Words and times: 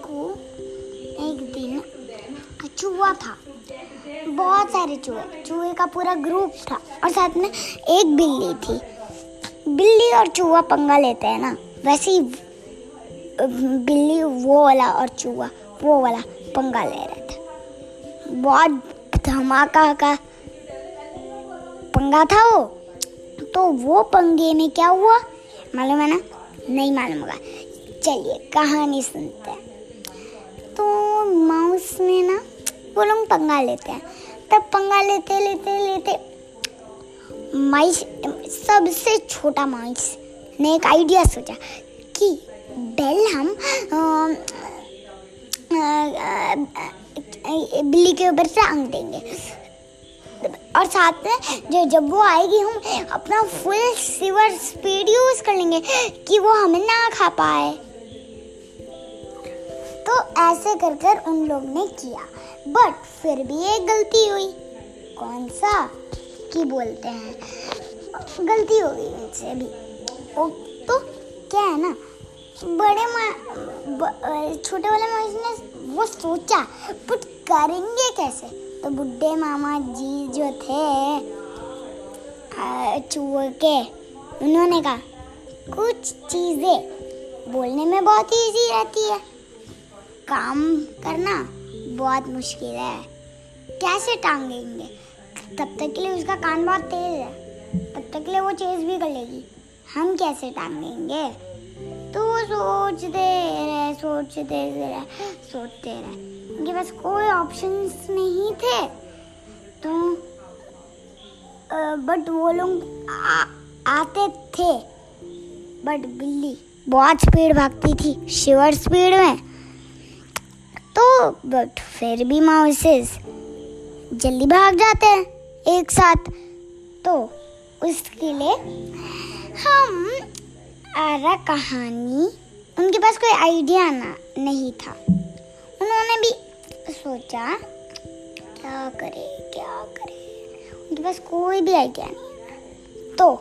को 0.00 0.30
एक 1.24 1.52
दिन 1.54 1.82
चूहा 2.78 3.12
था। 3.14 3.36
बहुत 4.28 4.70
सारे 4.70 4.96
चूहे। 4.96 5.42
चूहे 5.42 5.72
का 5.72 5.86
पूरा 5.86 6.14
ग्रुप 6.14 6.52
था 6.70 6.74
और 6.74 7.10
साथ 7.10 7.36
में 7.36 7.48
एक 7.48 8.14
बिल्ली 8.16 8.54
थी। 8.54 8.80
बिल्ली 9.68 10.12
और 10.12 10.28
चूहा 10.28 10.60
पंगा 10.60 10.98
लेते 10.98 11.26
हैं 11.26 11.38
ना, 11.38 11.56
वैसे 11.84 12.10
ही 12.10 12.20
बिल्ली 13.40 14.22
वो 14.22 14.62
वाला 14.64 14.90
और 14.92 15.08
चूहा 15.08 15.50
वो 15.82 16.00
वाला 16.00 16.20
पंगा 16.56 16.84
ले 16.84 16.96
रहे 16.96 17.26
थे। 17.26 18.34
बहुत 18.34 18.70
धमाका 19.26 19.92
का 19.94 20.14
पंगा 21.94 22.24
था 22.24 22.46
वो। 22.48 22.64
तो 23.54 23.66
वो 23.66 24.02
पंगे 24.02 24.52
में 24.54 24.70
क्या 24.70 24.88
हुआ? 24.88 25.18
मालूम 25.74 26.00
है 26.00 26.10
ना? 26.10 26.20
नहीं 26.70 26.92
मालूम 26.92 27.20
होगा। 27.20 27.36
चलिए 28.04 28.38
कहानी 28.52 29.02
सुनते 29.02 29.50
हैं। 29.50 29.73
तो 30.76 30.84
माउस 31.24 31.96
में 32.00 32.22
ना, 32.22 32.36
वो 32.96 33.04
लोग 33.04 33.26
पंगा 33.26 33.60
लेते 33.62 33.92
हैं। 33.92 34.02
तब 34.50 34.62
पंगा 34.72 35.02
लेते 35.02 35.38
लेते 35.40 35.78
लेते 35.86 36.12
माइस 37.58 37.98
सबसे 38.48 39.16
छोटा 39.30 39.66
माइस 39.66 40.16
ने 40.60 40.74
एक 40.74 40.86
आइडिया 40.86 41.24
सोचा 41.24 41.54
कि 42.16 42.30
बेल 42.70 43.26
हम 43.34 43.56
बिल्ली 47.82 48.12
के 48.12 48.28
ऊपर 48.28 48.46
से 48.46 48.60
अंग 48.60 48.86
देंगे। 48.86 49.18
और 50.76 50.86
साथ 50.86 51.26
में 51.26 51.36
जो, 51.72 51.84
जब 51.90 52.10
वो 52.10 52.20
आएगी, 52.22 52.58
हम 52.58 53.06
अपना 53.12 53.42
फुल 53.42 53.92
सिवर 53.96 54.50
स्पीड 54.58 55.08
यूज़ 55.08 55.42
कर 55.42 55.54
लेंगे 55.54 55.80
कि 56.28 56.38
वो 56.38 56.52
हमें 56.52 56.78
ना 56.80 57.08
खा 57.08 57.28
पाए। 57.38 57.72
तो 60.14 60.20
ऐसे 60.40 60.74
कर 60.74 60.94
कर 60.94 61.22
उन 61.28 61.46
लोग 61.46 61.64
ने 61.64 61.86
किया। 61.86 62.20
बट 62.68 62.94
फिर 63.22 63.38
भी 63.46 63.56
एक 63.66 63.86
गलती 63.86 64.26
हुई। 64.28 64.46
कौन 65.18 65.48
सा? 65.48 65.84
की 66.52 66.64
बोलते 66.64 67.08
हैं? 67.08 67.34
गलती 68.40 68.78
हो 68.78 68.90
गई 68.90 69.08
उनसे 69.08 69.54
भी। 69.54 69.66
ओ, 70.34 70.46
तो 70.86 70.98
क्या 71.50 71.62
है 71.62 71.80
ना? 71.80 71.94
बड़े 72.64 73.06
ब, 73.88 74.62
छोटे 74.64 74.90
वाले 74.90 75.06
माइस 75.06 75.34
ने 75.34 75.94
वो 75.94 76.06
सोचा 76.06 76.60
बट 77.10 77.24
करेंगे 77.50 78.10
कैसे? 78.16 78.46
तो 78.80 78.90
बुढ़े 78.90 79.34
मामा 79.36 79.78
जी 79.80 80.28
जो 80.28 80.52
थे 80.62 80.84
चूहे 83.00 83.48
के 83.64 83.76
उन्होंने 84.44 84.80
कहा 84.82 84.96
कुछ 85.70 86.12
चीज़ें 86.30 87.52
बोलने 87.52 87.84
में 87.84 88.04
बहुत 88.04 88.26
इजी 88.26 88.68
रहती 88.70 89.10
है। 89.10 89.33
काम 90.28 90.60
करना 91.04 91.34
बहुत 91.96 92.28
मुश्किल 92.28 92.68
है। 92.68 92.98
कैसे 93.72 94.14
टांगेंगे? 94.16 94.84
तब 95.58 95.76
तक 95.80 95.92
के 95.94 96.00
लिए 96.00 96.12
उसका 96.12 96.34
कान 96.36 96.64
बहुत 96.66 96.80
तेज 96.82 97.18
है। 97.18 97.32
तब 97.94 98.10
तक 98.12 98.24
के 98.24 98.30
लिए 98.30 98.40
वो 98.40 98.50
चेज 98.52 98.80
भी 98.80 98.98
कर 98.98 99.10
लेगी। 99.10 99.44
हम 99.94 100.14
कैसे 100.16 100.50
टांगेंगे? 100.50 101.24
तो 102.14 102.24
वो 102.24 102.38
सोचते 102.40 103.08
रहे 103.08 103.94
सोचते 103.94 104.42
रहे 104.42 105.00
सोचते 105.44 105.90
रहे। 105.90 106.56
उनके 106.56 106.72
पास 106.72 106.90
कोई 107.02 107.24
ऑप्शंस 107.24 108.06
नहीं 108.10 108.52
थे। 108.54 108.86
तो 109.82 109.92
बट 111.98 112.28
वो 112.28 112.50
लोग 112.52 113.06
आते 113.88 114.28
थे। 114.28 114.72
बट 115.84 116.06
बिल्ली 116.18 116.56
बहुत 116.88 117.20
स्पीड 117.20 117.56
भागती 117.56 117.94
थी, 117.94 118.28
शिवर 118.28 118.74
स्पीड 118.74 119.14
में। 119.14 119.53
तो 120.96 121.30
बट 121.46 121.80
फिर 121.98 122.24
भी 122.24 122.40
माउसेस 122.40 123.10
जल्दी 124.14 124.46
भाग 124.46 124.74
जाते 124.74 125.06
हैं 125.06 125.22
एक 125.68 125.90
साथ। 125.90 126.30
तो 127.04 127.14
उसके 127.82 128.32
लिए 128.32 128.54
हम 129.62 130.10
आरा 130.96 131.34
कहानी, 131.46 132.26
उनके 132.76 132.98
पास 132.98 133.18
कोई 133.18 133.32
आइडिया 133.42 133.90
ना, 133.90 134.14
नहीं 134.38 134.72
था। 134.72 134.92
उन्होंने 135.80 136.20
भी 136.20 136.30
सोचा, 136.92 137.46
क्या 138.54 138.88
करे 138.90 139.26
क्या 139.54 139.82
करे? 139.96 140.70
उनके 140.80 141.02
पास 141.02 141.18
कोई 141.30 141.60
भी 141.60 141.72
आइडिया 141.72 142.06
नहीं 142.06 143.16
तो 143.16 143.34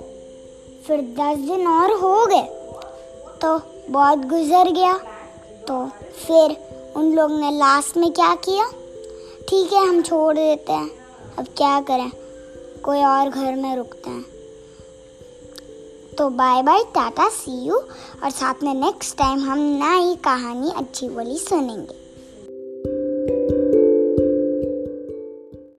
फिर 0.87 1.01
दस 1.19 1.37
दिन 1.39 1.67
और 1.67 1.91
हो 1.99 2.25
गए। 2.25 2.43
तो 3.41 3.57
बहुत 3.89 4.25
गुजर 4.25 4.71
गया। 4.71 4.93
तो 5.67 5.85
फिर 6.17 6.51
उन 6.95 7.13
लोग 7.13 7.31
ने 7.31 7.51
लास्ट 7.51 7.97
में 7.97 8.13
क्या 8.13 8.35
किया? 8.35 8.69
ठीक 9.49 9.73
है, 9.73 9.87
हम 9.87 10.01
छोड़ 10.01 10.35
देते 10.35 10.73
हैं। 10.73 10.89
अब 11.39 11.45
क्या 11.45 11.81
करें? 11.81 12.11
कोई 12.85 13.03
और 13.03 13.29
घर 13.29 13.55
में 13.55 13.75
रुकते 13.75 14.09
हैं। 14.09 14.25
तो 16.17 16.29
bye 16.29 16.61
bye 16.61 16.83
tata 16.83 17.29
see 17.29 17.65
you 17.65 17.75
और 18.23 18.29
साथ 18.29 18.53
में 18.63 18.73
नेक्स्ट 18.73 19.17
टाइम 19.17 19.39
हम 19.39 19.57
नई 19.59 20.15
कहानी, 20.15 20.71
अच्छी 20.77 21.09
वाली 21.09 21.37
सुनेंगे। 21.37 22.02